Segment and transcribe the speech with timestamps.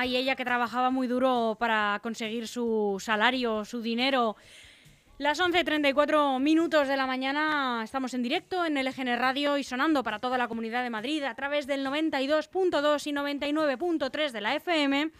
[0.00, 4.36] Ay, ella que trabajaba muy duro para conseguir su salario, su dinero.
[5.18, 10.20] Las 11.34 minutos de la mañana estamos en directo en LGN Radio y sonando para
[10.20, 15.10] toda la comunidad de Madrid a través del 92.2 y 99.3 de la FM.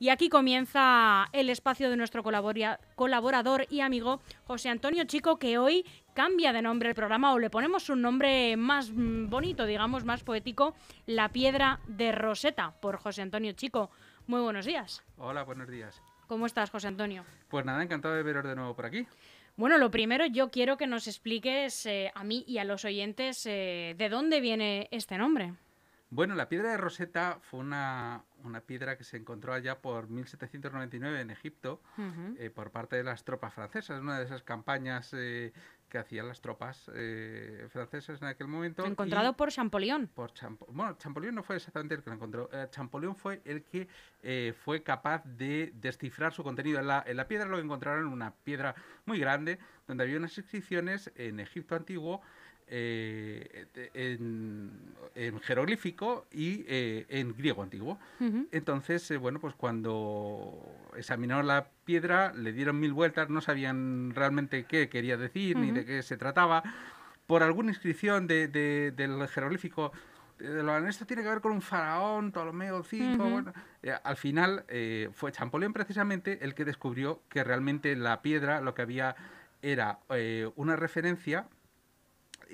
[0.00, 5.86] Y aquí comienza el espacio de nuestro colaborador y amigo José Antonio Chico, que hoy
[6.12, 10.24] cambia de nombre el programa o le ponemos un nombre más mm, bonito, digamos, más
[10.24, 10.74] poético,
[11.06, 13.90] La Piedra de Roseta, por José Antonio Chico.
[14.26, 15.02] Muy buenos días.
[15.18, 16.00] Hola, buenos días.
[16.26, 17.24] ¿Cómo estás, José Antonio?
[17.48, 19.06] Pues nada, encantado de veros de nuevo por aquí.
[19.56, 23.44] Bueno, lo primero yo quiero que nos expliques eh, a mí y a los oyentes
[23.46, 25.52] eh, de dónde viene este nombre.
[26.10, 28.24] Bueno, la piedra de Rosetta fue una,
[28.60, 31.80] piedra que se encontró allá por 1799 en Egipto
[32.38, 35.52] eh, por parte de las tropas francesas, una de esas campañas eh,
[35.88, 38.84] que hacían las tropas eh, francesas en aquel momento.
[38.84, 40.08] Encontrado por Champollion.
[40.08, 40.32] Por
[40.68, 42.50] bueno, Champollion no fue exactamente el que lo encontró.
[42.70, 43.88] Champollion fue el que
[44.64, 46.80] fue capaz de descifrar su contenido.
[46.80, 51.12] En la, en la piedra lo encontraron una piedra muy grande donde había unas inscripciones
[51.16, 52.22] en Egipto antiguo
[52.66, 57.98] eh, en, jeroglífico y eh, en griego antiguo.
[58.50, 64.64] Entonces, eh, bueno, pues cuando examinaron la piedra, le dieron mil vueltas, no sabían realmente
[64.64, 66.62] qué quería decir ni de qué se trataba.
[67.26, 69.92] Por alguna inscripción de, del jeroglífico,
[70.38, 73.16] esto tiene que ver con un faraón, Ptolomeo V.
[73.16, 73.52] bueno,
[74.02, 74.64] al final
[75.12, 79.16] fue Champollion precisamente el que descubrió que realmente la piedra lo que había
[79.62, 80.00] era
[80.56, 81.46] una referencia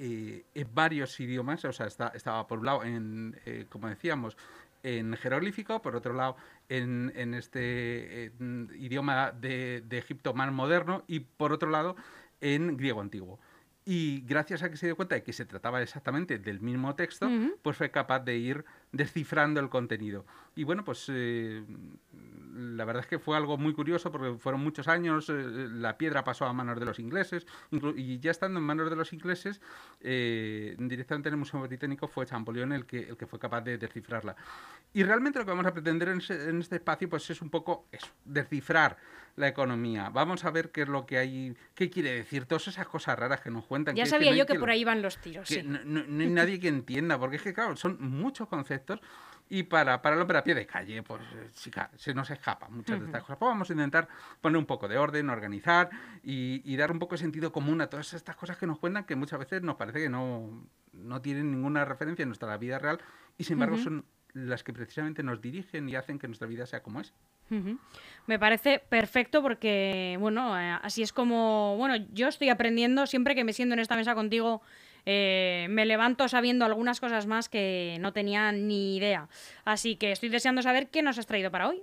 [0.02, 4.34] eh, en varios idiomas, o sea, estaba por un lado, en, eh, como decíamos,
[4.82, 6.36] en jeroglífico, por otro lado,
[6.70, 8.32] en, este
[8.78, 11.96] idioma de, de, Egipto más moderno y por otro lado,
[12.40, 13.38] en griego antiguo.
[13.84, 17.28] Y gracias a que se dio cuenta de que se trataba exactamente del mismo texto,
[17.60, 20.24] pues fue capaz de ir descifrando el contenido.
[20.56, 21.64] Y bueno, pues eh,
[22.54, 26.24] la verdad es que fue algo muy curioso porque fueron muchos años, eh, la piedra
[26.24, 27.46] pasó a manos de los ingleses
[27.96, 29.60] y ya estando en manos de los ingleses,
[30.00, 33.78] eh, directamente en el Museo Británico fue Champollion el que, el que fue capaz de
[33.78, 34.34] descifrarla.
[34.92, 37.86] Y realmente lo que vamos a pretender en, en este espacio pues es un poco
[37.92, 38.98] eso, descifrar
[39.36, 40.10] la economía.
[40.10, 43.40] Vamos a ver qué es lo que hay, qué quiere decir, todas esas cosas raras
[43.40, 43.96] que nos cuentan.
[43.96, 45.48] Ya sabía yo que, por ahí van los tiros.
[45.48, 45.62] Sí.
[45.62, 48.79] No, hay nadie que entienda, porque es que, claro, son muchos conceptos
[49.52, 51.20] y para, para el hombre a pie de calle, pues
[51.54, 53.36] chica, se nos escapa muchas de estas cosas.
[53.36, 54.06] Pues vamos a intentar
[54.40, 55.90] poner un poco de orden, organizar
[56.22, 59.16] y, dar un poco de sentido común a todas estas cosas que nos cuentan que
[59.16, 63.00] muchas veces nos parece que no, no tienen ninguna referencia en nuestra vida real
[63.38, 64.04] y sin embargo son
[64.34, 67.12] las que precisamente nos dirigen y hacen que nuestra vida sea como es.
[68.26, 73.42] Me parece perfecto porque, bueno, eh, así es como, bueno, yo estoy aprendiendo siempre que
[73.42, 74.62] me siento en esta mesa contigo
[75.06, 79.28] eh, me levanto sabiendo algunas cosas más que no tenía ni idea.
[79.64, 81.82] Así que estoy deseando saber qué nos has traído para hoy.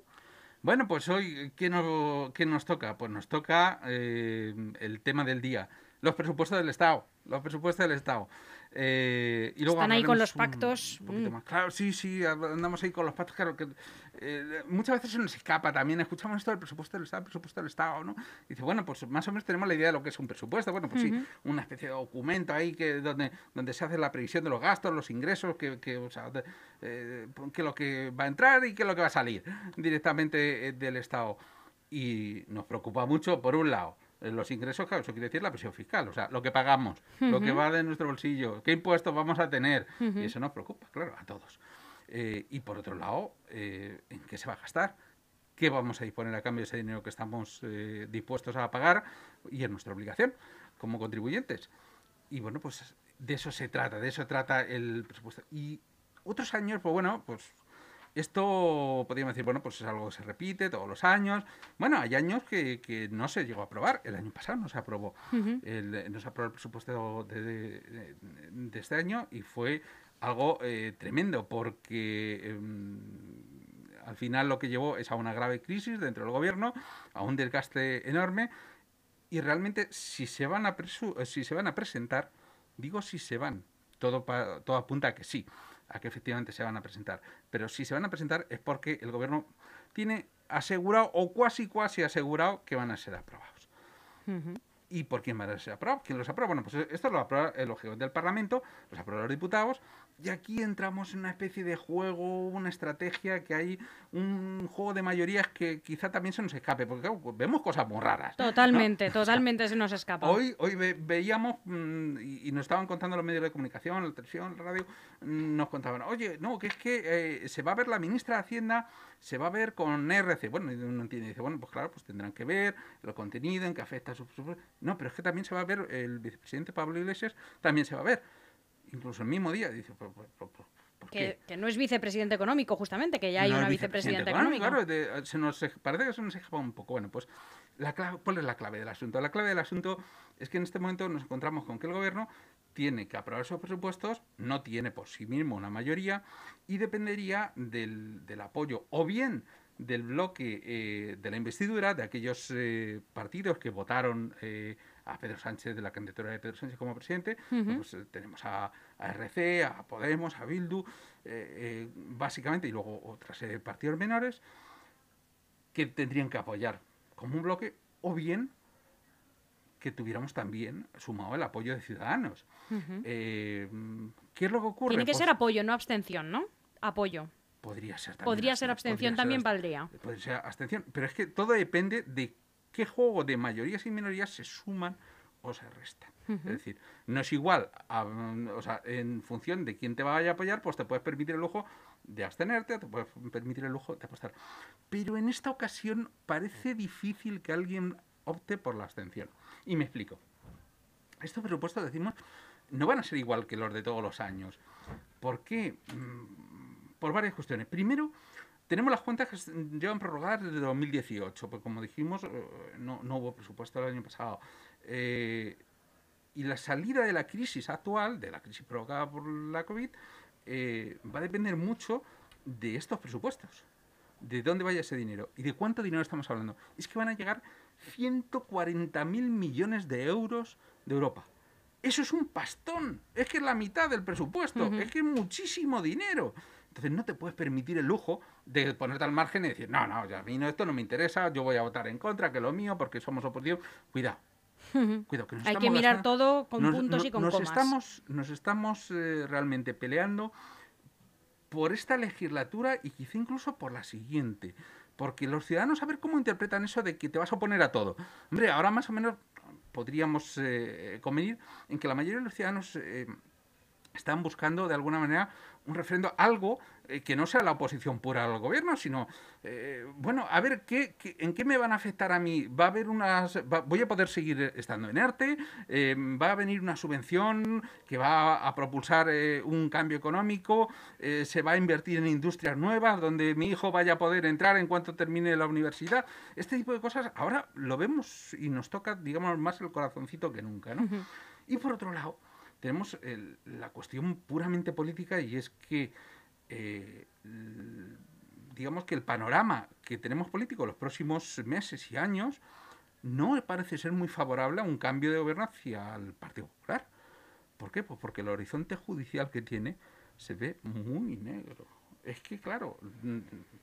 [0.62, 2.98] Bueno, pues hoy, ¿qué, nos toca?
[2.98, 5.70] Pues nos toca eh, el tema del día,
[6.02, 7.06] los presupuestos del Estado.
[7.26, 8.28] Los presupuestos del Estado.
[8.72, 11.00] Eh, y luego Están ahí con los pactos.
[11.02, 11.38] Mm.
[11.46, 13.36] Claro, sí, sí, andamos ahí con los pactos.
[13.36, 13.68] Claro, que
[14.20, 16.02] eh, muchas veces se nos escapa también.
[16.02, 18.16] Escuchamos esto del presupuesto del Estado, presupuesto del Estado, ¿no?
[18.46, 20.28] Y dice, bueno, pues más o menos tenemos la idea de lo que es un
[20.28, 20.72] presupuesto.
[20.72, 24.44] Bueno, pues sí, una especie de documento ahí que donde, donde se hace la previsión
[24.44, 26.32] de los gastos, los ingresos, que, que, o sea,
[26.82, 29.44] eh, que lo que va a entrar y que lo que va a salir
[29.75, 31.38] directamente del Estado.
[31.90, 35.74] Y nos preocupa mucho, por un lado, los ingresos, claro, eso quiere decir la presión
[35.74, 39.40] fiscal, o sea, lo que pagamos, lo que va de nuestro bolsillo, qué impuestos vamos
[39.40, 41.60] a tener, y eso nos preocupa, claro, a todos.
[42.08, 44.96] Eh, y por otro lado, eh, ¿en qué se va a gastar?
[45.56, 49.04] ¿Qué vamos a disponer a cambio de ese dinero que estamos eh, dispuestos a pagar?
[49.50, 50.34] Y es nuestra obligación
[50.78, 51.70] como contribuyentes.
[52.30, 55.42] Y bueno, pues de eso se trata, de eso trata el presupuesto.
[55.52, 55.81] Y
[56.24, 57.54] otros años, pues bueno, pues
[58.19, 61.44] esto podríamos decir, bueno, pues es algo que se repite todos los años.
[61.78, 64.02] Bueno, hay años que, no se llegó a aprobar.
[64.04, 65.14] El año pasado no se aprobó.
[65.31, 68.16] el, no se aprobó el presupuesto de,
[68.74, 69.81] este año y fue
[70.19, 73.00] algo eh, tremendo porque em,
[74.06, 76.74] al final lo que llevó es a una grave crisis dentro del gobierno,
[77.13, 78.50] a un desgaste enorme
[79.30, 80.75] y realmente si se van a,
[81.25, 82.31] si se van a presentar,
[82.78, 83.63] digo si se van,
[84.00, 84.24] todo,
[84.63, 85.46] todo apunta a que sí
[85.89, 87.22] a que efectivamente se van a presentar.
[87.50, 89.45] Pero si se van a presentar es porque el gobierno
[89.94, 93.69] tiene asegurado o cuasi cuasi asegurado que van a ser aprobados.
[94.89, 96.04] ¿Y por quién van a ser aprobados?
[96.06, 96.54] ¿Quién los aprueba?
[96.54, 99.81] Bueno, pues esto lo aprueba el objetivo del Parlamento, los aprueba los diputados
[100.19, 103.80] Y aquí entramos en una especie de juego, una estrategia que hay
[104.12, 108.36] un juego de mayorías que quizá también se nos escape, porque vemos cosas muy raras.
[108.36, 110.28] Totalmente, totalmente se nos escapa.
[110.28, 114.64] Hoy, hoy veíamos mm, y, nos estaban contando los medios de comunicación, la televisión, la
[114.64, 114.88] radio,
[115.22, 118.38] mm, nos contaban, oye, no, que es que eh, se va a ver la ministra
[118.38, 118.90] de Hacienda,
[119.20, 120.50] se va a ver con RC.
[120.50, 122.74] Bueno, uno entiende, dice, bueno, pues claro, pues tendrán que ver
[123.04, 124.25] el contenido, en qué afecta a su...
[124.81, 127.94] No, pero es que también se va a ver, el vicepresidente Pablo Iglesias también se
[127.94, 128.24] va a ver
[128.94, 129.69] incluso el mismo día.
[129.69, 130.12] Dice, ¿por,
[131.12, 134.69] que, no es vicepresidente económico, justamente, que ya hay una vicepresidenta económica.
[134.69, 136.94] Claro, se nos, parece que se nos escapa un poco.
[136.94, 137.28] Bueno, pues,
[137.78, 139.22] la clave, ¿cuál es la clave del asunto?
[139.22, 139.98] La clave del asunto
[140.38, 142.28] es que en este momento nos encontramos con que el gobierno
[142.74, 146.24] tiene que aprobar esos presupuestos, no tiene por sí mismo una mayoría
[146.68, 149.44] y dependería del, del apoyo o bien
[149.78, 154.75] del bloque eh, de la investidura, de aquellos eh, partidos que votaron eh,
[155.07, 159.63] a Pedro Sánchez, de la candidatura de Pedro Sánchez como presidente, pues, tenemos a, RC,
[159.63, 160.83] a Podemos, a Bildu,
[161.95, 164.42] básicamente, y luego otras partidos menores,
[165.74, 166.80] que tendrían que apoyar
[167.15, 168.51] como un bloque, o bien
[169.80, 172.45] que tuviéramos también sumado el apoyo de ciudadanos.
[173.03, 173.69] ¿Qué
[174.39, 174.89] es lo que ocurre?
[174.89, 176.45] Tiene que ser pues apoyo, no abstención, ¿no?
[176.81, 177.30] Apoyo.
[177.62, 178.25] Podría ser también.
[178.25, 179.89] Podría ser abstención también valdría.
[180.01, 182.36] Podría ser abstención, pero es que todo depende de
[182.77, 184.95] qué juego de mayorías y minorías se suman
[185.41, 186.12] o se restan.
[186.27, 186.77] Es decir,
[187.07, 187.71] no es igual,
[188.56, 191.41] o sea, en función de quién te vaya a apoyar, pues te puedes permitir el
[191.41, 191.65] lujo
[192.03, 194.31] de abstenerte, te puedes permitir el lujo de apostar.
[194.91, 199.27] Pero en esta ocasión parece difícil que alguien opte por la abstención.
[199.65, 200.19] Y me explico.
[201.24, 202.13] Estos presupuestos, decimos,
[202.69, 204.59] no van a ser igual que los de todos los años.
[205.19, 205.79] ¿Por qué?
[205.95, 207.65] Mm, por varias cuestiones.
[207.65, 208.12] Primero,
[208.68, 209.38] tenemos las cuentas que
[209.80, 212.48] llevan prorrogadas desde 2018, pues como dijimos, eh,
[212.80, 214.40] no, hubo presupuesto el año pasado.
[214.84, 215.58] Eh,
[216.36, 219.90] y la salida de la crisis actual, de la crisis provocada por la COVID,
[220.46, 222.04] eh, va a depender mucho
[222.46, 223.64] de estos presupuestos,
[224.19, 226.56] de dónde vaya ese dinero y de cuánto dinero estamos hablando.
[226.78, 227.42] Es que van a llegar
[227.98, 231.25] 140.000 millones de euros de Europa.
[231.81, 235.81] Eso es un pastón, es que es la mitad del presupuesto, es que es muchísimo
[235.81, 236.34] dinero.
[236.69, 240.08] Entonces no te puedes permitir el lujo de ponerte al margen y decir, no, no,
[240.08, 242.40] ya a mí no, esto no me interesa, yo voy a votar en contra, que
[242.40, 243.60] lo mío, porque somos oposición.
[243.92, 244.18] Cuidado.
[245.08, 247.50] Cuidado, que Hay que mirar todo con puntos y con nos comas.
[247.50, 250.31] Estamos, nos estamos eh, realmente peleando
[251.50, 254.56] por esta legislatura y quizá incluso por la siguiente.
[254.96, 257.72] Porque los ciudadanos a ver cómo interpretan eso de que te vas a oponer a
[257.72, 257.96] todo.
[258.31, 259.16] Hombre, ahora más o menos
[259.72, 261.38] podríamos eh, convenir
[261.70, 263.08] en que la mayoría de los ciudadanos eh,
[263.94, 265.30] están buscando de alguna manera
[265.68, 269.08] un referendo, algo eh, que no sea la oposición pura al gobierno, sino,
[269.44, 272.48] eh, bueno, a ver, ¿qué, en qué me van a afectar a mí?
[272.48, 275.38] ¿Va a haber unas, voy a poder seguir estando en ERTE?
[275.68, 279.08] Eh, ¿Va a venir una subvención que va a propulsar
[279.44, 280.69] un cambio económico?
[280.98, 284.68] ¿Se va a invertir en industrias nuevas donde mi hijo vaya a poder entrar en
[284.68, 286.06] cuanto termine la universidad?
[286.36, 290.41] Este tipo de cosas ahora lo vemos y nos toca, digamos, más el corazoncito que
[290.41, 290.88] nunca, ¿no?
[291.48, 292.20] Y por otro lado,
[292.60, 292.98] tenemos
[293.46, 295.94] la cuestión puramente política y es que,
[296.50, 297.08] eh,
[298.56, 302.42] digamos que el panorama que tenemos político los próximos meses y años
[303.04, 306.88] no parece ser muy favorable a un cambio de gobierno hacia el Partido Popular.
[307.58, 307.84] ¿Por qué?
[307.84, 309.78] Pues porque el horizonte judicial que tiene
[310.18, 311.76] se ve muy negro
[312.08, 312.78] es que, claro,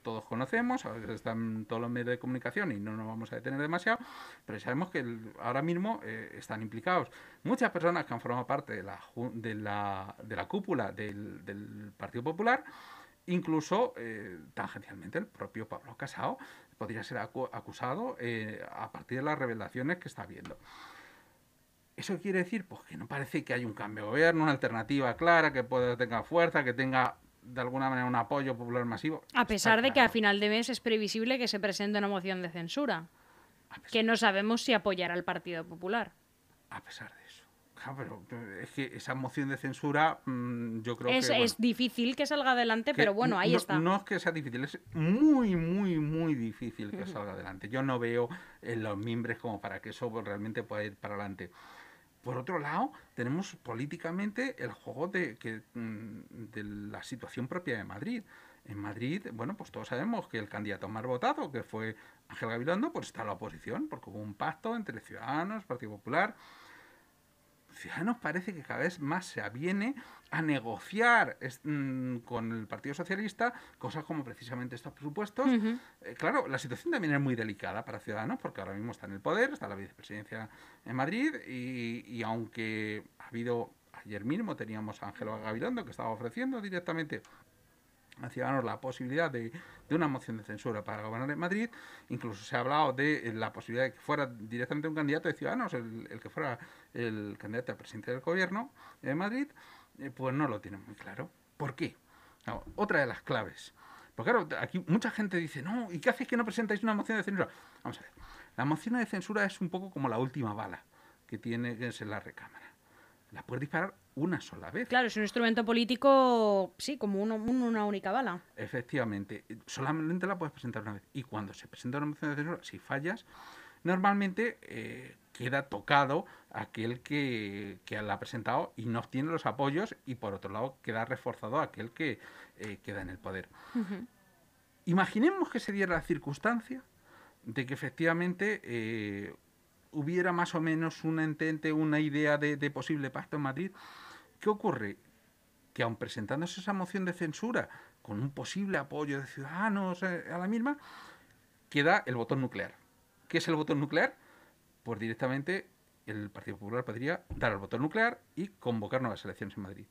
[0.03, 3.99] todos conocemos, están todos los medios de comunicación y no nos vamos a detener demasiado,
[4.45, 5.05] pero sabemos que
[5.41, 7.09] ahora mismo eh, están implicados
[7.43, 12.65] muchas personas que han formado parte de la, de la, cúpula del, Partido Popular,
[13.27, 16.37] incluso eh, tangencialmente el propio Pablo Casado
[16.77, 20.59] podría ser acusado eh, a partir de las revelaciones que está viendo.
[21.97, 22.67] ¿Eso quiere decir?
[22.67, 25.97] Pues que no parece que haya un cambio de gobierno, una alternativa clara, que pueda,
[25.97, 29.23] tenga fuerza, que tenga de alguna manera un apoyo popular masivo.
[29.35, 32.43] A pesar de que a final de mes es previsible que se presente una moción
[32.43, 33.09] de censura,
[33.91, 36.13] que no sabemos si apoyará al Partido Popular.
[36.71, 37.45] A pesar de eso.
[37.97, 38.23] pero
[38.61, 41.45] es que esa moción de censura, mm, yo creo es, que.
[41.45, 43.79] Es difícil que salga adelante, pero bueno, ahí está.
[43.79, 47.69] No es que sea difícil, es muy, muy, muy difícil que salga adelante.
[47.69, 48.29] Yo no veo
[48.63, 51.51] en los mimbres como para que eso realmente pueda ir para adelante.
[52.25, 57.85] Por otro lado, tenemos políticamente el juego de, que, mm, de la situación propia de
[57.85, 58.23] Madrid.
[58.65, 61.97] En Madrid, bueno, pues todos sabemos que el candidato más votado, que fue
[62.29, 66.35] Ángel Gabilondo, pues está en la oposición, porque hubo un pacto entre Ciudadanos, Partido Popular,
[67.75, 69.95] Ciudadanos parece que cada vez más se aviene
[70.31, 75.47] a negociar mm, con el Partido Socialista cosas como precisamente estos presupuestos.
[76.03, 79.13] Eh, claro, la situación también es muy delicada para Ciudadanos porque ahora mismo está en
[79.13, 80.49] el poder, está la vicepresidencia
[80.85, 86.61] en Madrid y, aunque ha habido ayer mismo teníamos a Ángelo Gavilondo que estaba ofreciendo
[86.61, 87.23] directamente
[88.23, 89.53] a Ciudadanos la posibilidad de,
[89.91, 91.71] una moción de censura para gobernar en Madrid.
[92.09, 95.75] Incluso se ha hablado de la posibilidad de que fuera directamente un candidato de Ciudadanos,
[95.75, 96.59] el, que fuera
[96.93, 99.49] el candidato a presidente del gobierno de Madrid.
[99.99, 101.31] Eh, pues no lo tienen muy claro.
[101.57, 101.97] ¿Por qué?
[102.77, 103.73] otra de las claves.
[104.15, 107.17] Porque claro, aquí mucha gente dice, no, ¿y qué hacéis que no presentáis una moción
[107.17, 107.49] de censura?
[107.83, 108.11] Vamos a ver,
[108.57, 110.85] la moción de censura es un poco como la última bala
[111.27, 112.73] que tiene que ser la recámara.
[113.31, 114.89] La puedes disparar una sola vez.
[114.89, 118.41] Claro, es un instrumento político, sí, como una única bala.
[118.57, 121.03] Efectivamente, solamente la puedes presentar una vez.
[121.13, 123.27] Y cuando se presenta una moción de censura, si fallas,
[123.83, 130.17] normalmente eh, queda tocado aquel que, la ha presentado y no obtiene los apoyos y
[130.17, 132.19] por otro lado queda reforzado aquel que
[132.59, 133.49] eh, queda en el poder.
[134.87, 136.83] Imaginemos que se diera la circunstancia
[137.43, 139.35] de que efectivamente eh,
[139.93, 143.71] hubiera más o menos un entente, una idea de, posible pacto en Madrid.
[144.45, 144.99] ¿Qué ocurre?
[145.73, 147.71] Que aun presentándose esa moción de censura
[148.03, 150.77] con un posible apoyo de ciudadanos a la misma,
[151.71, 152.75] queda el botón nuclear.
[153.27, 154.17] ¿Qué es el botón nuclear?
[154.83, 155.71] Pues directamente
[156.05, 159.87] el Partido Popular podría dar al botón nuclear y convocar nuevas elecciones en Madrid.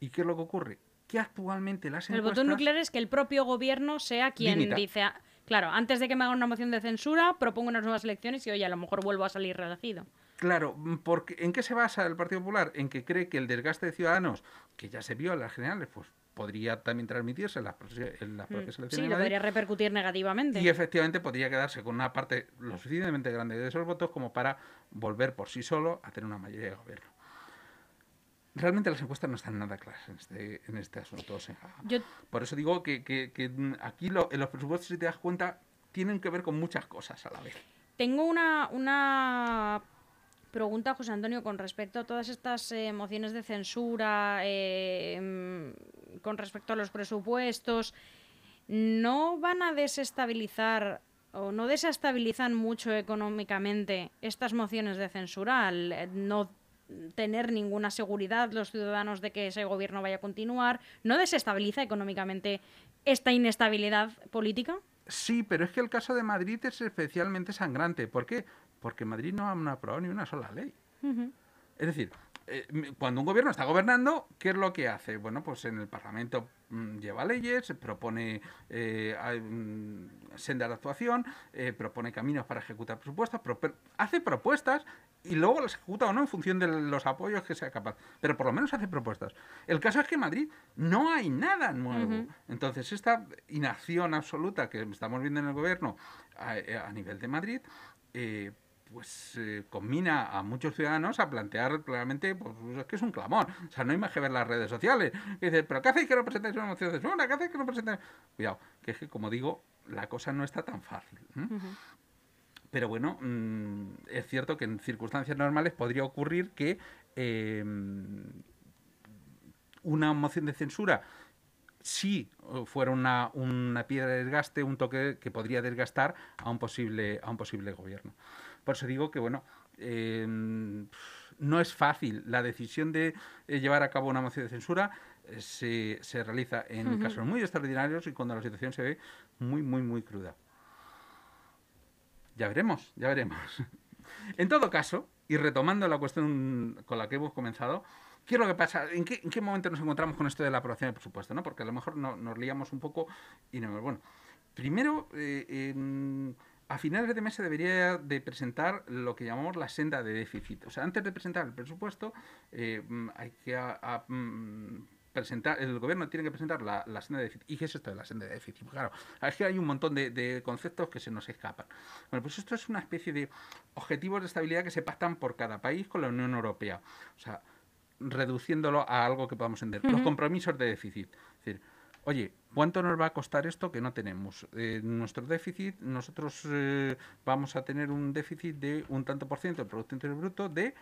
[0.00, 0.78] ¿Y qué es lo que ocurre?
[1.06, 2.26] Que actualmente las encuestas...
[2.26, 5.00] El botón nuclear es que el propio gobierno sea quien dice...
[5.00, 8.46] Ah, claro, antes de que me hagan una moción de censura, propongo unas nuevas elecciones
[8.46, 10.04] y, oye, a lo mejor vuelvo a salir reelegido.
[10.36, 12.72] Claro, porque ¿en qué se basa el Partido Popular?
[12.74, 14.42] En que cree que el desgaste de ciudadanos,
[14.76, 17.74] que ya se vio en las generales, pues podría también transmitirse en las,
[18.20, 19.10] en las mm, propias elecciones.
[19.10, 20.60] Sí, podría repercutir negativamente.
[20.60, 24.58] Y efectivamente podría quedarse con una parte lo suficientemente grande de esos votos como para
[24.90, 27.06] volver por sí solo a tener una mayoría de gobierno.
[28.54, 31.38] Realmente las encuestas no están nada claras en este, en este asunto.
[32.28, 35.60] Por eso digo que, que, que aquí en los presupuestos, si te das cuenta,
[35.90, 37.56] tienen que ver con muchas cosas a la vez.
[37.96, 39.82] Tengo una, una
[40.52, 45.74] pregunta, José Antonio, con respecto a todas estas eh, mociones de censura, eh,
[46.22, 47.94] con respecto a los presupuestos,
[48.68, 51.00] ¿no van a desestabilizar
[51.32, 56.50] o no desestabilizan mucho económicamente estas mociones de censura al eh, no
[57.14, 60.80] tener ninguna seguridad los ciudadanos de que ese gobierno vaya a continuar?
[61.02, 62.60] ¿No desestabiliza económicamente
[63.04, 64.76] esta inestabilidad política?
[65.06, 68.06] Sí, pero es que el caso de Madrid es especialmente sangrante.
[68.06, 68.44] ¿Por qué?
[68.82, 70.74] Porque Madrid no ha aprobado ni una sola ley.
[71.78, 72.12] Es decir,
[72.46, 75.16] eh, cuando un gobierno está gobernando, ¿qué es lo que hace?
[75.16, 81.72] Bueno, pues en el Parlamento mm, lleva leyes, propone eh, mm, sendas de actuación, eh,
[81.72, 83.40] propone caminos para ejecutar presupuestos,
[83.96, 84.84] hace propuestas
[85.24, 87.96] y luego las ejecuta o no en función de los apoyos que sea capaz.
[88.20, 89.32] Pero por lo menos hace propuestas.
[89.66, 92.26] El caso es que en Madrid no hay nada nuevo.
[92.48, 95.96] Entonces, esta inacción absoluta que estamos viendo en el gobierno
[96.36, 97.60] a, a nivel de Madrid,
[98.92, 103.46] pues eh, combina a muchos ciudadanos a plantear claramente, pues es que es un clamor.
[103.68, 105.12] O sea, no hay más que ver las redes sociales.
[105.40, 107.26] Y dice, pero ¿qué hacéis que no presentáis una moción de censura?
[107.26, 107.98] ¿Qué hacéis que no presentáis?
[108.36, 111.18] Cuidado, que es que, como digo, la cosa no está tan fácil.
[112.70, 116.78] Pero bueno, mm, es cierto que en circunstancias normales podría ocurrir que
[117.16, 118.24] em,
[119.82, 121.02] una moción de censura
[121.82, 122.30] si
[122.66, 127.30] fuera una, una piedra de desgaste, un toque que podría desgastar a un posible, a
[127.30, 128.14] un posible gobierno.
[128.64, 129.44] Por eso digo que, bueno,
[129.78, 130.86] em,
[131.38, 132.22] no es fácil.
[132.26, 133.14] La decisión de
[133.48, 134.90] eh, llevar a cabo una moción de censura
[135.24, 138.98] eh, se, se, realiza en casos muy extraordinarios y cuando la situación se ve
[139.38, 140.34] muy, muy, muy cruda.
[142.36, 143.38] Ya veremos, ya veremos.
[144.36, 147.84] en todo caso, y retomando la cuestión con la que hemos comenzado,
[148.26, 148.90] ¿Qué es lo que pasa?
[148.92, 151.34] ¿En qué, ¿En qué, momento nos encontramos con esto de la aprobación del presupuesto?
[151.34, 151.42] ¿no?
[151.42, 153.08] Porque a lo mejor no, nos liamos un poco
[153.50, 153.80] y no.
[153.80, 154.00] Bueno,
[154.54, 155.74] primero, eh,
[156.68, 160.66] a finales de mes se debería de presentar lo que llamamos la senda de déficit.
[160.66, 162.12] O sea, antes de presentar el presupuesto,
[162.50, 163.58] eh, mm, hay que
[164.08, 167.44] mm, presentar, el gobierno tiene que presentar la, senda de déficit.
[167.46, 168.68] ¿Y qué es esto de la senda de déficit?
[168.68, 168.90] Claro,
[169.20, 171.66] es que hay un montón de, conceptos que se nos escapan.
[172.10, 173.28] Bueno, pues esto es una especie de
[173.74, 176.80] objetivos de estabilidad que se pactan por cada país con la Unión Europea.
[177.16, 177.42] O sea,
[178.00, 179.90] reduciéndolo a algo que podamos entender.
[179.90, 181.08] Los compromisos de déficit.
[181.12, 181.62] Es decir,
[182.04, 184.46] oye, ¿cuánto nos va a costar esto que no tenemos?
[184.54, 189.62] Eh, nuestro déficit, nosotros eh, vamos a tener un déficit de un tanto por ciento
[189.62, 190.74] del Producto Interior Bruto de,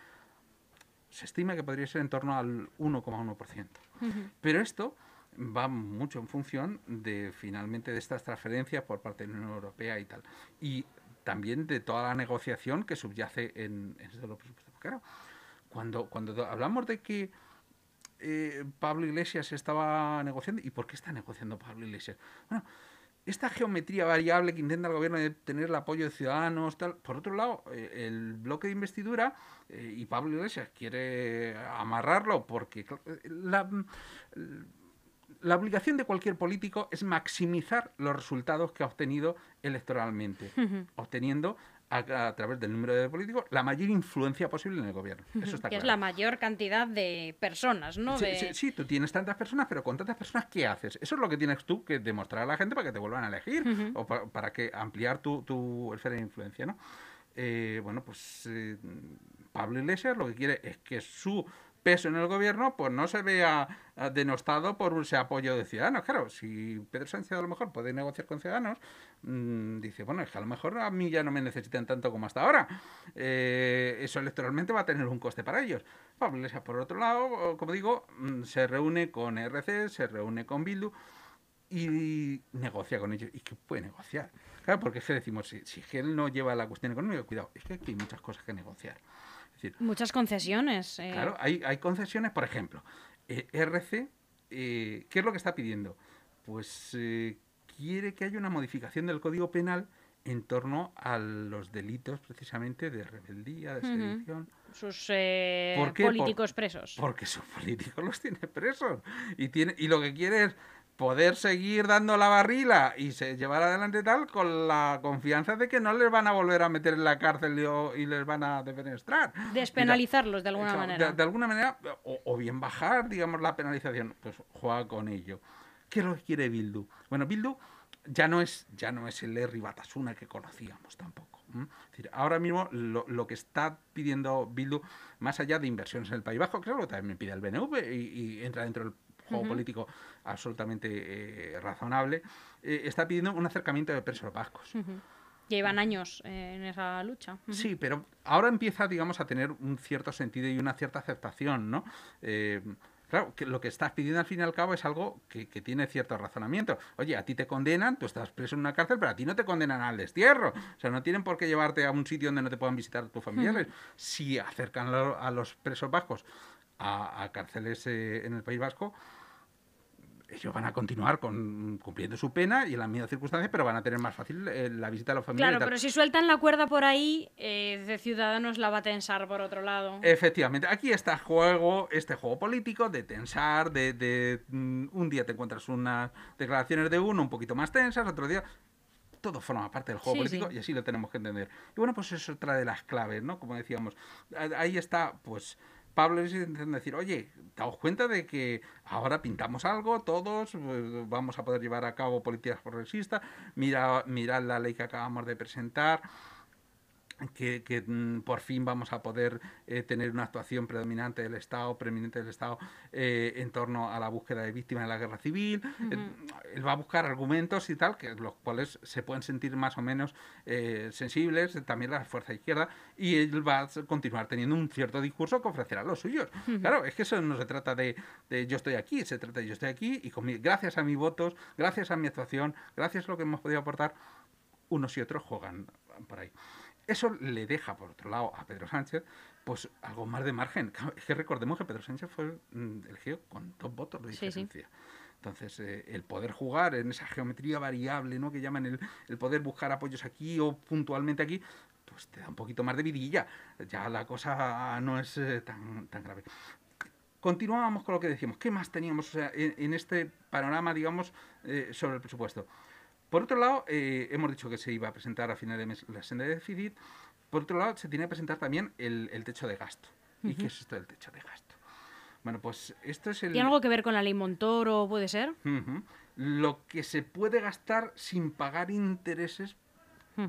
[1.10, 3.66] se estima que podría ser en torno al 1,1%.
[4.40, 4.96] Pero esto
[5.38, 9.98] va mucho en función de finalmente de estas transferencias por parte de la Unión Europea
[9.98, 10.22] y tal.
[10.60, 10.84] Y
[11.24, 14.78] también de toda la negociación que subyace en, en los presupuestos.
[14.78, 15.02] Claro,
[15.68, 17.30] cuando, cuando hablamos de que
[18.20, 20.62] eh, Pablo Iglesias estaba negociando.
[20.64, 22.16] ¿Y por qué está negociando Pablo Iglesias?
[22.48, 22.64] Bueno,
[23.26, 26.96] esta geometría variable que intenta el gobierno de tener el apoyo de ciudadanos, tal.
[26.96, 29.34] Por otro lado, eh, el bloque de investidura
[29.68, 32.86] eh, y Pablo Iglesias quiere amarrarlo porque
[33.24, 33.68] la,
[35.40, 40.50] la obligación de cualquier político es maximizar los resultados que ha obtenido electoralmente,
[40.96, 41.56] obteniendo
[41.90, 45.24] a, través del número de políticos la mayor influencia posible en el gobierno.
[45.42, 48.16] Eso está que es la mayor cantidad de personas, ¿no?
[48.16, 50.98] Sí, sí, tú tienes tantas personas, pero con tantas personas, ¿qué haces?
[51.02, 53.24] Eso es lo que tienes tú que demostrar a la gente para que te vuelvan
[53.24, 56.78] a elegir o para, que ampliar tu, tu esfera de influencia, ¿no?
[57.34, 58.76] Eh, bueno, pues eh,
[59.52, 61.44] Pablo Iglesias lo que quiere es que su
[61.82, 66.02] peso en el gobierno, pues no se vea ah, denostado por ese apoyo de ciudadanos.
[66.02, 68.78] Claro, si Pedro Sánchez a lo mejor puede negociar con ciudadanos,
[69.22, 72.10] mm, dice, bueno, es que a lo mejor a mí ya no me necesitan tanto
[72.10, 72.68] como hasta ahora.
[73.14, 75.84] Eh, eso electoralmente va a tener un coste para ellos.
[76.18, 80.64] Pablo Iglesias, por otro lado, como digo, mm, se reúne con RC, se reúne con
[80.64, 80.92] Bildu
[81.70, 83.30] y negocia con ellos.
[83.32, 84.30] ¿Y qué puede negociar?
[84.64, 87.64] Claro, porque es que decimos, si, si él no lleva la cuestión económica, cuidado, es
[87.64, 88.98] que aquí hay muchas cosas que negociar.
[89.78, 90.98] Muchas concesiones.
[90.98, 91.10] Eh.
[91.12, 92.82] Claro, hay, hay, concesiones, por ejemplo,
[93.28, 94.08] eh, RC,
[94.50, 95.96] eh, ¿qué es lo que está pidiendo?
[96.42, 96.96] Pues
[97.80, 99.88] quiere que haya una modificación del Código Penal
[100.24, 104.48] en torno a los delitos precisamente de rebeldía, de sedición.
[104.72, 105.06] Sus
[105.96, 106.96] políticos presos.
[107.00, 109.00] Porque sus políticos los tiene presos.
[109.38, 110.56] Y, tiene, y lo que quiere es
[110.96, 115.80] poder seguir dando la barrila y se llevar adelante tal con la confianza de que
[115.80, 117.58] no les van a volver a meter en la cárcel
[117.96, 119.32] y, les van a defenestrar.
[119.54, 121.12] Despenalizarlos de alguna manera.
[121.12, 124.14] De, alguna manera, o, bien bajar, digamos, la penalización.
[124.20, 125.40] Pues juega con ello.
[125.90, 126.88] ¿Qué lo quiere Bildu?
[127.10, 127.56] Bueno, Bildu
[128.06, 131.40] ya no es, ya no es el Larry Batasuna que conocíamos tampoco.
[131.50, 134.80] Es decir, ahora mismo lo, que está pidiendo Bildu,
[135.18, 138.38] más allá de inversiones en el País Bajo, creo que también pide el BNV y,
[138.38, 138.94] y entra dentro del
[139.30, 139.86] juego político
[140.24, 140.88] absolutamente
[141.54, 142.22] eh, razonable,
[142.62, 144.72] eh, está pidiendo un acercamiento de presos vascos.
[145.48, 147.38] Llevan años eh, en esa lucha.
[147.50, 151.84] Sí, pero ahora empieza, digamos, a tener un cierto sentido y una cierta aceptación, ¿no?
[153.10, 155.88] Claro, que lo que estás pidiendo al fin y al cabo es algo que, tiene
[155.88, 156.78] cierto razonamiento.
[156.96, 159.34] Oye, a ti te condenan, tú estás preso en una cárcel, pero a ti no
[159.34, 160.50] te condenan al destierro.
[160.50, 163.08] O sea, no tienen por qué llevarte a un sitio donde no te puedan visitar
[163.08, 163.66] tus familiares.
[163.96, 166.24] Si acercan a los presos vascos
[166.78, 168.94] a, cárceles en el País Vasco,
[170.32, 173.76] ellos van a continuar con, cumpliendo su pena y en las mismas circunstancias, pero van
[173.76, 175.56] a tener más fácil eh, la visita a los familiares.
[175.56, 179.26] Claro, pero si sueltan la cuerda por ahí, eh, de Ciudadanos la va a tensar
[179.28, 180.00] por otro lado.
[180.02, 185.68] Efectivamente, aquí está juego, este juego político de tensar, de, mm, un día te encuentras
[185.68, 188.44] unas declaraciones de uno un poquito más tensas, otro día
[189.20, 191.46] todo forma parte del juego político y así lo tenemos que entender.
[191.76, 193.38] Y bueno, pues eso es otra de las claves, ¿no?
[193.38, 193.94] Como decíamos,
[194.56, 195.58] ahí está, pues
[195.94, 200.52] Pablo es intentando decir, oye, daos cuenta de que ahora pintamos algo, todos
[201.08, 203.20] vamos a poder llevar a cabo políticas progresistas,
[203.54, 206.02] mira, mirad la ley que acabamos de presentar,
[207.28, 212.18] que, mm, por fin vamos a poder eh, tener una actuación predominante del Estado, preeminente
[212.18, 212.58] del Estado,
[212.92, 215.62] eh, en torno a la búsqueda de víctimas de la guerra civil.
[215.90, 216.08] Eh,
[216.54, 219.82] él va a buscar argumentos y tal, que los cuales se pueden sentir más o
[219.82, 220.14] menos
[220.90, 225.48] sensibles, también la fuerza izquierda, y él va a continuar teniendo un cierto discurso que
[225.48, 226.28] ofrecerá a los suyos.
[226.60, 227.96] Claro, es que eso no se trata de,
[228.48, 231.36] yo estoy aquí, se trata de yo estoy aquí y con gracias a mis votos,
[231.56, 233.94] gracias a mi actuación, gracias a lo que hemos podido aportar,
[234.68, 235.66] unos y otros juegan
[236.08, 236.30] por ahí.
[236.90, 239.04] Eso le deja, por otro lado, a Pedro Sánchez,
[239.44, 240.72] pues algo más de margen.
[240.96, 244.68] Es que recordemos que Pedro Sánchez fue mm, elegido con dos votos de diferencia.
[245.14, 248.32] Entonces, eh, el poder jugar en esa geometría variable, ¿no?
[248.32, 251.40] Que llaman el, el, poder buscar apoyos aquí o puntualmente aquí,
[251.84, 253.28] pues te da un poquito más de vidilla.
[253.68, 256.24] Ya la cosa no es eh, tan, tan grave.
[257.20, 258.36] Continuábamos con lo que decíamos.
[258.36, 261.12] ¿Qué más teníamos en, este panorama, digamos,
[261.44, 262.48] eh, sobre el presupuesto?
[263.10, 265.84] Por otro lado, eh, hemos dicho que se iba a presentar a final de mes
[265.88, 266.76] la senda de déficit.
[267.28, 269.88] Por otro lado, se tiene que presentar también el, techo de gasto.
[270.22, 271.54] ¿Y qué es esto del techo de gasto?
[272.22, 273.32] Bueno, pues esto es el...
[273.32, 275.34] ¿Tiene algo que ver con la ley Montoro, puede ser?
[276.16, 279.56] Lo que se puede gastar sin pagar intereses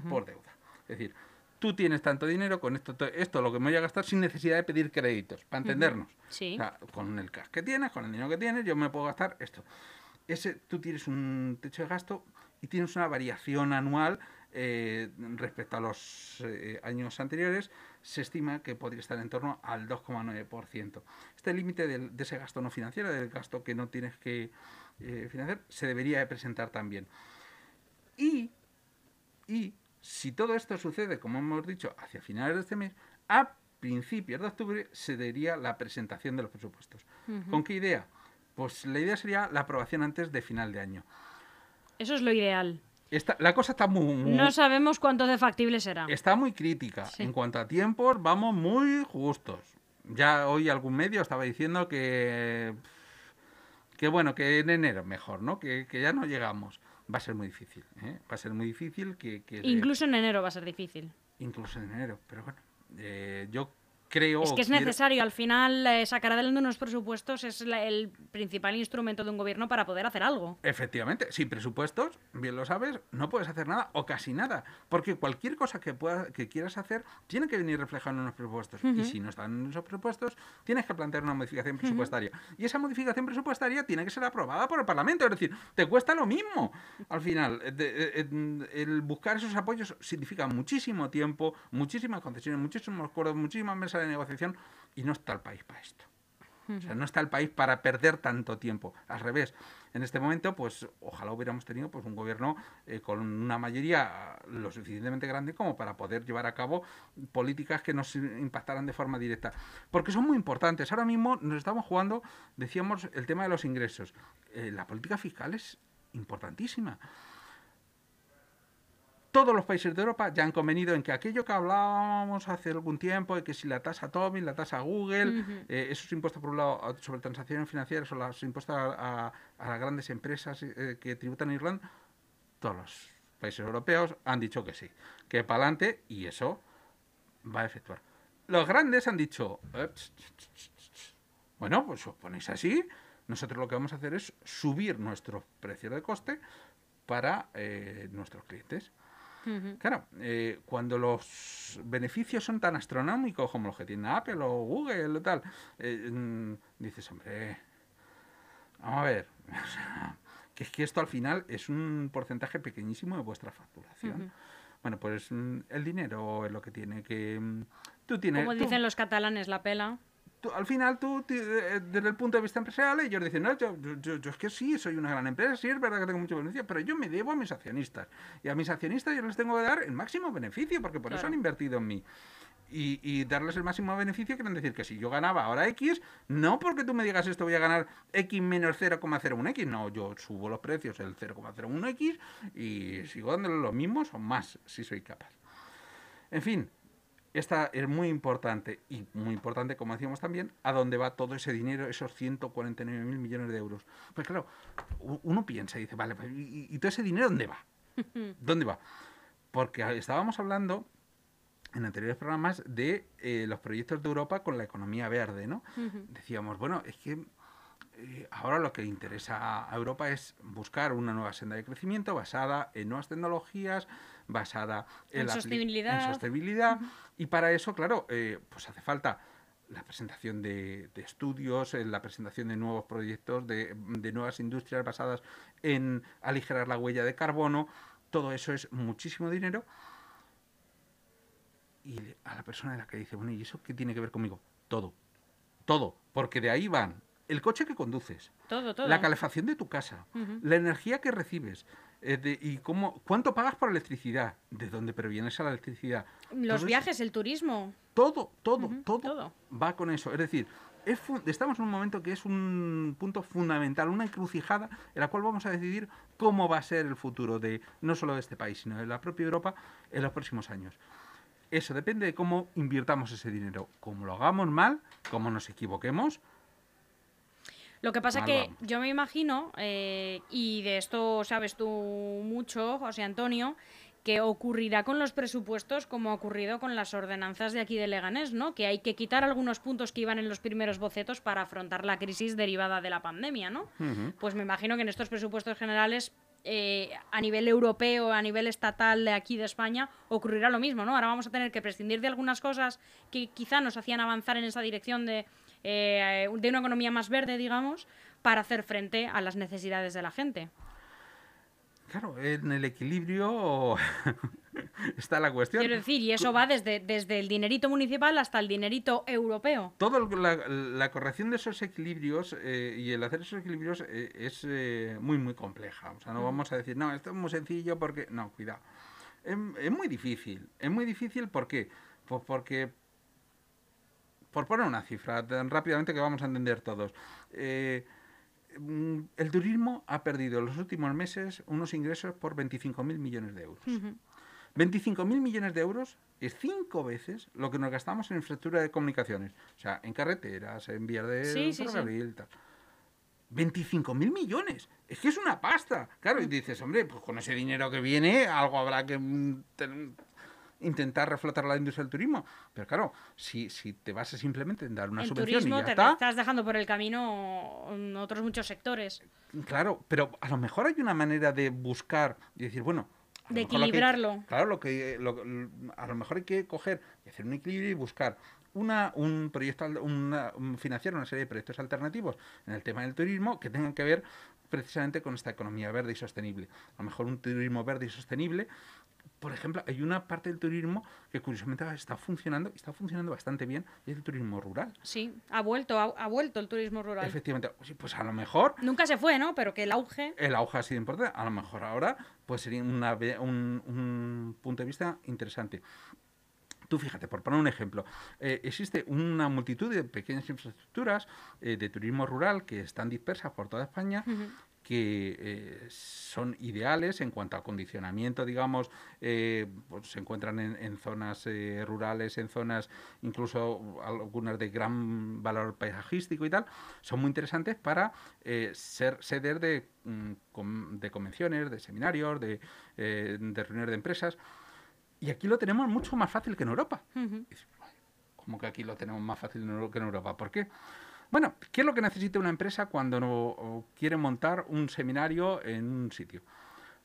[0.09, 0.55] por deuda.
[0.83, 1.13] Es decir,
[1.59, 4.55] tú tienes tanto dinero, con esto, esto lo que me voy a gastar sin necesidad
[4.55, 6.07] de pedir créditos, para entendernos.
[6.29, 6.53] Sí.
[6.53, 9.05] O sea, con el cash que tienes, con el dinero que tienes, yo me puedo
[9.05, 9.63] gastar esto.
[10.27, 12.23] Ese, tú tienes un techo de gasto
[12.61, 14.19] y tienes una variación anual
[14.53, 17.71] eh, respecto a los eh, años anteriores,
[18.01, 21.01] se estima que podría estar en torno al 2,9%.
[21.35, 24.51] Este límite de, ese gasto no financiero, del gasto que no tienes que
[24.99, 27.07] eh, financiar, se debería de presentar también.
[28.17, 28.51] Y,
[29.47, 32.91] y si todo esto sucede, como hemos dicho, hacia finales de este mes,
[33.29, 37.05] a principios de octubre se daría la presentación de los presupuestos.
[37.49, 38.05] ¿Con qué idea?
[38.55, 41.03] Pues la idea sería la aprobación antes de final de año.
[42.01, 42.79] Eso es lo ideal.
[43.09, 46.05] Está, la cosa está muy, muy- No sabemos cuánto de factible será.
[46.09, 47.05] está muy crítica.
[47.05, 47.23] Sí.
[47.23, 49.59] En cuanto a tiempos, vamos muy justos.
[50.05, 52.73] Ya hoy algún medio estaba diciendo que
[53.97, 55.59] que bueno, que en enero mejor, ¿no?
[55.59, 56.79] Que, que ya no llegamos.
[57.13, 58.17] Va a ser muy difícil, ¿eh?
[58.31, 59.43] Va a ser muy difícil que...
[59.43, 61.11] que- Incluso en enero va a ser difícil.
[61.39, 62.17] incluso en enero.
[62.27, 62.59] Pero bueno,
[62.97, 63.71] eh, yo
[64.11, 64.43] creo...
[64.43, 68.09] Es que es quiero- necesario, al final, eh, sacar adelante unos presupuestos es la- el
[68.31, 70.59] principal instrumento de un gobierno para poder hacer algo.
[70.61, 75.55] Efectivamente, sin presupuestos, bien lo sabes, no puedes hacer nada o casi nada, porque cualquier
[75.55, 79.19] cosa que pueda, que quieras hacer tiene que venir reflejado en unos presupuestos y si
[79.19, 83.83] no están en esos presupuestos tienes que plantear una modificación presupuestaria y esa modificación presupuestaria
[83.85, 86.71] tiene que ser aprobada por el Parlamento, es decir, te cuesta lo mismo.
[87.09, 92.59] Al final, eh, de- eh, eh, el buscar esos apoyos significa muchísimo tiempo, muchísimas concesiones,
[92.59, 94.57] muchísimos acuerdos, muchísimas mesas de negociación
[94.95, 96.05] y no está el país para esto.
[96.77, 98.93] O sea, no está el país para perder tanto tiempo.
[99.07, 99.53] Al revés,
[99.93, 104.71] en este momento, pues ojalá hubiéramos tenido pues un gobierno eh, con una mayoría lo
[104.71, 106.83] suficientemente grande como para poder llevar a cabo
[107.31, 109.51] políticas que nos impactaran de forma directa.
[109.89, 110.91] Porque son muy importantes.
[110.91, 112.21] Ahora mismo nos estamos jugando,
[112.55, 114.13] decíamos, el tema de los ingresos.
[114.53, 115.77] Eh, la política fiscal es
[116.13, 116.99] importantísima.
[119.31, 122.99] Todos los países de Europa ya han convenido en que aquello que hablábamos hace algún
[122.99, 125.51] tiempo, de que si la tasa Tobin, la tasa Google, Ujú.
[125.69, 129.69] eh, esos impuestos por un lado sobre transacciones financieras o los impuestos a, a- a
[129.69, 131.89] las grandes empresas eh, que tributan en Irlanda,
[132.59, 134.89] todos los países europeos han dicho que sí,
[135.29, 136.61] que para adelante y eso
[137.55, 138.01] va a efectuar.
[138.47, 141.15] Los grandes han dicho, eh, ch, ch, ch, ch, ch.
[141.57, 142.85] bueno, pues os ponéis así,
[143.27, 146.41] nosotros lo que vamos a hacer es subir nuestros precios de coste
[147.05, 148.91] para eh, nuestros clientes.
[149.79, 155.17] Claro, eh, cuando los beneficios son tan astronómicos como los que tiene Apple o Google
[155.17, 155.41] o tal,
[155.79, 157.57] eh, mm, dices, hombre,
[158.79, 159.27] vamos a ver,
[160.55, 164.31] que es que esto al final es un porcentaje pequeñísimo de vuestra facturación.
[164.81, 167.39] Bueno, pues mm, el dinero es lo que tiene que...
[167.39, 167.63] mm,
[168.05, 169.97] Tú tienes, Como tú- dicen los catalanes, la pela.
[170.41, 173.57] Tú- al final tú, ti- eh, desde el punto de vista empresarial, ellos dicen, no,
[173.57, 176.07] yo, yo- yo- yo es que sí, soy una gran empresa, sí, es verdad que
[176.07, 178.07] tengo mucho beneficio, pero yo me debo a mis accionistas.
[178.43, 181.19] Y a mis accionistas yo les tengo que dar el máximo beneficio, porque por eso
[181.21, 181.27] Claro.
[181.29, 182.03] han invertido en mí.
[182.73, 186.57] Y, y darles el máximo beneficio quieren decir que si yo ganaba ahora X, no
[186.57, 190.59] porque tú me digas esto voy a ganar X menos 0,01X, no, yo subo los
[190.59, 192.17] precios el 0,01X
[192.55, 195.31] y sigo dándole los mismos o más si soy capaz.
[196.31, 196.69] En fin,
[197.33, 201.53] esta es muy importante y muy importante, como decíamos también, a dónde va todo ese
[201.53, 203.85] dinero, esos 149 mil millones de euros.
[204.13, 204.47] Pues claro,
[205.23, 207.65] uno piensa y dice, vale, pues, ¿y, y todo ese dinero dónde va?
[208.39, 208.79] ¿Dónde va?
[209.51, 210.85] Porque estábamos hablando
[211.73, 215.63] en anteriores programas de eh, los proyectos de Europa con la economía verde, ¿no?
[216.09, 217.23] Decíamos, bueno, es que
[217.97, 222.71] eh, ahora lo que interesa a Europa es buscar una nueva senda de crecimiento basada
[222.73, 223.87] en nuevas tecnologías,
[224.27, 226.03] basada en, En la sostenibilidad.
[226.03, 226.79] en sostenibilidad.
[227.17, 229.19] Y para eso, claro, eh, pues hace falta
[229.69, 234.83] la presentación de, de estudios, eh, la presentación de nuevos proyectos, de, de nuevas industrias
[234.83, 235.21] basadas
[235.63, 237.67] en aligerar la huella de carbono.
[238.09, 239.63] Todo eso es muchísimo dinero.
[241.83, 244.11] Y a la persona de la que dice, bueno, ¿y eso qué tiene que ver
[244.11, 244.39] conmigo?
[244.67, 244.93] Todo.
[245.65, 245.97] Todo.
[246.13, 247.01] Porque de ahí van
[247.31, 248.87] el coche que conduces, Todo, todo.
[248.87, 250.05] la calefacción de tu casa,
[250.41, 251.65] la energía que recibes,
[252.01, 256.05] eh, de- y cómo, cuánto pagas por electricidad, de dónde proviene esa electricidad.
[256.29, 257.73] Todo Los eso- viajes, el turismo.
[257.93, 259.33] todo, todo, todo, todo.
[259.51, 260.11] va con eso.
[260.11, 260.45] Es decir,
[260.85, 265.23] es estamos en un momento que es un punto fundamental, una encrucijada en la cual
[265.23, 268.61] vamos a decidir cómo va a ser el futuro de no solo de este país,
[268.61, 269.53] sino de la propia Europa
[269.91, 270.77] en los próximos años.
[271.51, 273.69] Eso depende de cómo invirtamos ese dinero.
[273.79, 276.19] Como lo hagamos mal, como nos equivoquemos,
[277.81, 281.67] Lo que pasa Mal que yo me imagino, eh, y de esto sabes tú
[282.23, 283.55] mucho, José Antonio,
[284.03, 288.33] que ocurrirá con los presupuestos como ha ocurrido con las ordenanzas de aquí de Leganés,
[288.33, 288.55] ¿no?
[288.55, 291.97] Que hay que quitar algunos puntos que iban en los primeros bocetos para afrontar la
[291.97, 293.67] crisis derivada de la pandemia, ¿no?
[294.19, 296.13] Pues me imagino que en estos presupuestos generales,
[296.43, 300.95] eh, a nivel europeo, a nivel estatal de aquí de España, ocurrirá lo mismo, ¿no?
[300.95, 302.79] Ahora vamos a tener que prescindir de algunas cosas
[303.11, 305.27] que quizá nos hacían avanzar en esa dirección de,
[305.63, 307.87] eh, de una economía más verde, digamos,
[308.21, 310.49] para hacer frente a las necesidades de la gente.
[311.89, 313.75] claro, en el equilibrio
[314.97, 315.61] está la cuestión.
[315.61, 319.73] Quiero decir, y eso va desde, desde el dinerito municipal hasta el dinerito europeo.
[319.77, 324.11] Todo lo- la, la corrección de esos equilibrios eh, y el hacer esos equilibrios eh,
[324.15, 325.91] es eh, muy, muy compleja.
[325.91, 328.07] O sea, no vamos a decir, no, esto es muy sencillo porque...
[328.09, 328.59] No, cuidado.
[329.23, 330.47] Es, es muy difícil.
[330.59, 331.69] Es muy difícil ¿por qué?
[332.07, 332.71] Pues porque...
[334.31, 336.93] Por poner una cifra tan rápidamente que vamos a entender todos.
[337.31, 337.85] eh,
[338.57, 343.43] mm, el turismo ha perdido en los últimos meses unos ingresos por 25.000 millones de
[343.43, 343.63] euros.
[344.55, 349.31] 25.000 millones de euros es cinco veces lo que nos gastamos en infraestructura de comunicaciones.
[349.57, 351.73] O sea, en carreteras, en vías de Sí, sí, sí.
[351.73, 352.27] tal.
[353.33, 354.67] 25.000 millones.
[354.89, 355.87] Es que es una pasta.
[356.01, 359.43] Claro, y dices, hombre, pues con ese dinero que viene, algo habrá que mm,
[360.61, 362.25] intentar reflotar la industria del turismo.
[362.53, 365.65] Pero claro, si, si te basas simplemente en dar una en subvención turismo y ya
[365.65, 367.65] te está, estás dejando por el camino
[367.97, 369.03] otros muchos sectores.
[369.45, 372.87] Claro, pero a lo mejor hay una manera de buscar y decir, bueno.
[373.25, 374.23] a De mejor lo que- equilibrarlo.
[374.27, 375.23] claro, lo que lo-
[375.77, 378.17] a lo mejor hay que coger y hacer un equilibrio y buscar
[378.53, 382.93] una, un proyecto, una, un- financiar una serie de proyectos alternativos en el tema del
[382.93, 384.03] turismo que tengan que ver
[384.49, 386.49] precisamente con esta economía verde y sostenible.
[386.77, 388.49] A lo mejor un turismo verde y sostenible.
[389.21, 393.45] Por ejemplo, hay una parte del turismo que curiosamente está funcionando, y está funcionando bastante
[393.45, 394.73] bien, y es el turismo rural.
[394.81, 397.05] Sí, ha vuelto, ha, ha vuelto el turismo rural.
[397.05, 399.35] Efectivamente, pues a lo mejor Nunca se fue, ¿no?
[399.35, 400.15] Pero que el auge.
[400.17, 401.13] el auge ha sido importante.
[401.15, 405.61] A lo mejor ahora pues sería una un, un punto de vista interesante.
[406.67, 407.85] Tú fíjate, por poner un ejemplo,
[408.19, 411.07] eh, existe una multitud de pequeñas infraestructuras
[411.41, 414.03] eh, de turismo rural que están dispersas por toda España.
[414.63, 418.69] Que eh, son ideales en cuanto a acondicionamiento, digamos,
[419.01, 422.69] eh, pues se encuentran en, en zonas eh, rurales, en zonas
[423.01, 426.45] incluso algunas de gran valor paisajístico y tal,
[426.81, 427.91] son muy interesantes para
[428.23, 432.39] eh, ser sedes de, mm, de convenciones, de seminarios, de,
[432.77, 434.17] eh, de reuniones de empresas.
[434.99, 436.83] Y aquí lo tenemos mucho más fácil que en Europa.
[436.93, 437.71] Dices, "Ay,
[438.15, 440.15] ¿Cómo que aquí lo tenemos más fácil que en Europa?
[440.15, 440.47] ¿Por qué?
[441.11, 445.65] Bueno, ¿qué es lo que necesita una empresa cuando no, quiere montar un seminario en
[445.69, 446.21] un sitio?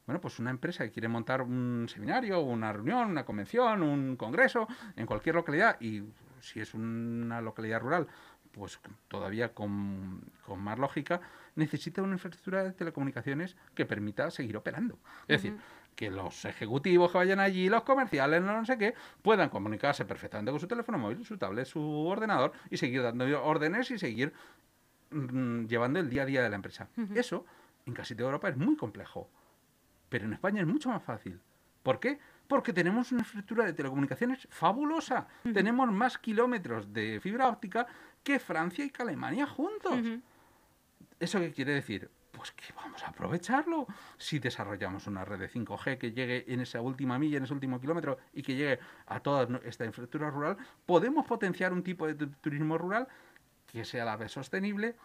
[0.05, 4.67] Bueno, pues una empresa que quiere montar un seminario, una reunión, una convención, un congreso
[4.97, 6.03] en cualquier localidad y
[6.41, 8.09] si es una localidad rural,
[8.51, 11.21] pues todavía con, con más lógica,
[11.55, 14.99] necesita una infraestructura de telecomunicaciones que permita seguir operando.
[15.29, 15.59] Es decir,
[15.97, 20.61] que los ejecutivos que vayan allí, los comerciales, no sé qué, puedan comunicarse perfectamente con
[20.61, 24.33] su teléfono móvil, su tablet, su ordenador y seguir dando órdenes y seguir
[25.11, 26.89] mm, llevando el día a día de la empresa.
[27.15, 27.47] Eso
[27.87, 29.31] en casi toda Europa es muy complejo,
[30.09, 31.41] pero en España es mucho más fácil.
[31.83, 32.19] ¿Por qué?
[32.47, 35.27] Porque tenemos una infraestructura de telecomunicaciones fabulosa.
[35.55, 37.87] Tenemos más kilómetros de fibra óptica
[38.23, 39.99] que Francia y que Alemania juntos.
[41.19, 42.11] ¿Eso qué quiere decir?
[42.37, 43.87] Pues que vamos a aprovecharlo.
[44.18, 47.81] Si desarrollamos una red de 5G que llegue en esa última milla, en ese último
[47.81, 52.29] kilómetro y que llegue a toda esta infraestructura rural, podemos potenciar un tipo de tu-
[52.42, 53.09] turismo rural
[53.66, 54.96] que sea a la vez sostenible,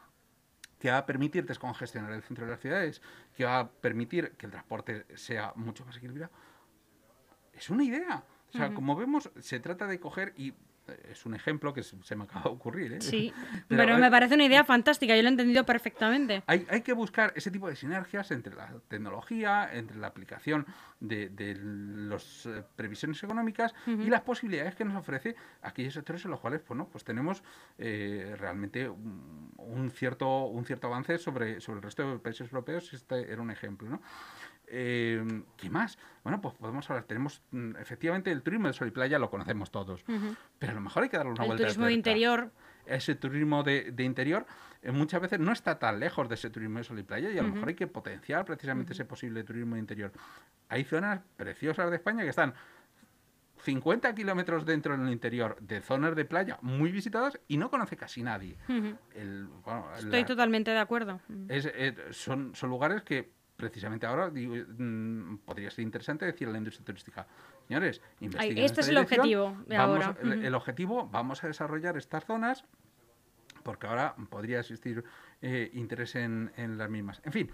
[0.77, 3.01] que va a permitir descongestionar el centro de las ciudades,
[3.35, 6.31] que va a permitir que el transporte sea mucho más equilibrado.
[7.53, 8.23] Es una idea.
[8.49, 10.53] O sea, como vemos, se trata de coger y
[11.09, 12.93] es un ejemplo que se me acaba de ocurrir.
[12.93, 13.01] ¿eh?
[13.01, 13.33] Sí,
[13.67, 16.43] Pero, pero, eh, me parece una idea fantástica, yo lo he entendido perfectamente.
[16.47, 20.65] Hay, hay que buscar ese tipo de sinergias entre la tecnología, entre la aplicación
[20.99, 26.39] de, de las previsiones económicas y las posibilidades que nos ofrece aquellos sectores en los
[26.39, 27.43] cuales bueno, pues tenemos
[27.77, 32.93] eh, realmente un, un cierto, un cierto avance sobre, sobre el resto de países europeos.
[32.93, 33.89] Este era un ejemplo.
[33.89, 34.01] ¿no?
[34.73, 35.97] Eh, ¿Qué más?
[36.23, 37.03] Bueno, pues podemos hablar.
[37.03, 40.03] Tenemos mm, efectivamente el turismo de sol y playa, lo conocemos todos,
[40.59, 41.63] pero a lo mejor hay que darle una El vuelta.
[41.63, 42.51] de turismo de interior,
[42.85, 44.45] ese turismo de, de interior
[44.81, 47.37] eh, muchas veces no está tan lejos de ese turismo de sol y playa y
[47.37, 50.11] a lo mejor hay que potenciar precisamente ese posible turismo de interior.
[50.69, 52.53] Hay zonas preciosas de España que están
[53.63, 58.23] 50 kilómetros dentro del interior de zonas de playa muy visitadas y no conoce casi
[58.23, 58.57] nadie.
[59.13, 61.19] El- bueno, estoy la- totalmente de acuerdo.
[61.47, 66.51] es- eh, son, son lugares que precisamente ahora digo, mm, podría ser interesante decir a
[66.51, 67.27] la industria turística,
[67.67, 70.17] señores, en este es el objetivo de vamos- ahora.
[70.47, 72.65] el- objetivo, vamos a desarrollar estas zonas
[73.63, 75.03] porque ahora podría existir
[75.43, 77.21] eh, interés en, en las mismas.
[77.23, 77.51] En fin,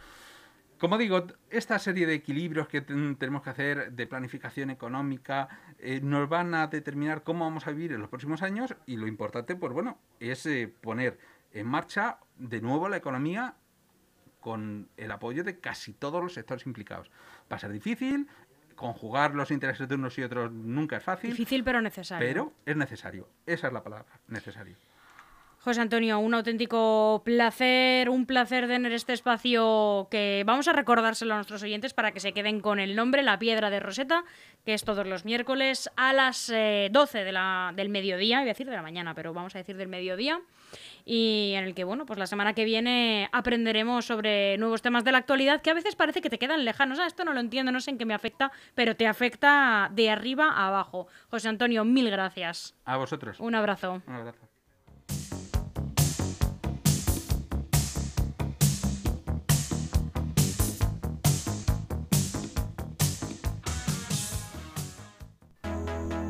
[0.79, 5.99] como digo, esta serie de equilibrios que ten- tenemos que hacer de planificación económica eh,
[6.01, 9.55] nos van a determinar cómo vamos a vivir en los próximos años y lo importante,
[9.57, 11.17] pues bueno, es eh, poner
[11.51, 13.55] en marcha de nuevo la economía
[14.47, 17.11] con el apoyo de casi todos los sectores implicados.
[17.51, 18.27] Va a ser difícil,
[18.77, 22.25] conjugar los intereses de unos y otros nunca es fácil, Difícil pero necesario.
[22.25, 23.27] pero es necesario.
[23.45, 24.77] Esa es la palabra, necesario.
[25.59, 31.37] José Antonio, un auténtico placer, un placer tener este espacio que vamos a recordárselo a
[31.37, 34.23] nuestros oyentes para que se queden con el nombre, La Piedra de Roseta,
[34.63, 38.45] que es todos los miércoles a las eh, 12 de la, del mediodía, iba a
[38.45, 40.39] decir de la mañana, pero vamos a decir del mediodía,
[41.05, 45.11] y en el que, bueno, pues la semana que viene aprenderemos sobre nuevos temas de
[45.11, 46.99] la actualidad que a veces parece que te quedan lejanos.
[46.99, 50.09] Ah, esto no lo entiendo, no sé en qué me afecta, pero te afecta de
[50.09, 51.07] arriba a abajo.
[51.29, 52.75] José Antonio, mil gracias.
[52.85, 53.39] A vosotros.
[53.39, 54.01] Un abrazo.
[54.05, 54.47] Un abrazo.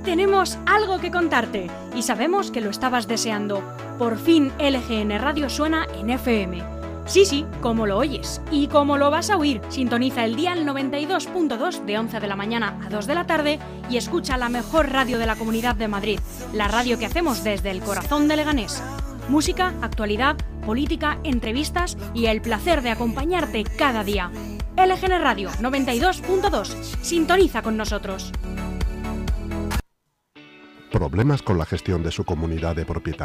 [0.07, 3.61] Tenemos algo que contarte y sabemos que lo estabas deseando.
[3.97, 6.61] Por fin LGN Radio suena en FM.
[7.07, 11.85] Sí, sí, como lo oyes y como lo vas a oír, sintoniza el día 92.2
[11.85, 15.17] de 11 de la mañana a 2 de la tarde y escucha la mejor radio
[15.17, 16.19] de la Comunidad de Madrid,
[16.53, 18.83] la radio que hacemos desde el corazón de Leganés.
[19.29, 24.29] Música, actualidad, política, entrevistas y el placer de acompañarte cada día.
[24.75, 26.65] LGN Radio 92.2.
[27.01, 28.31] Sintoniza con nosotros.
[30.91, 33.15] ¿Problemas con la gestión de su comunidad de propietarios?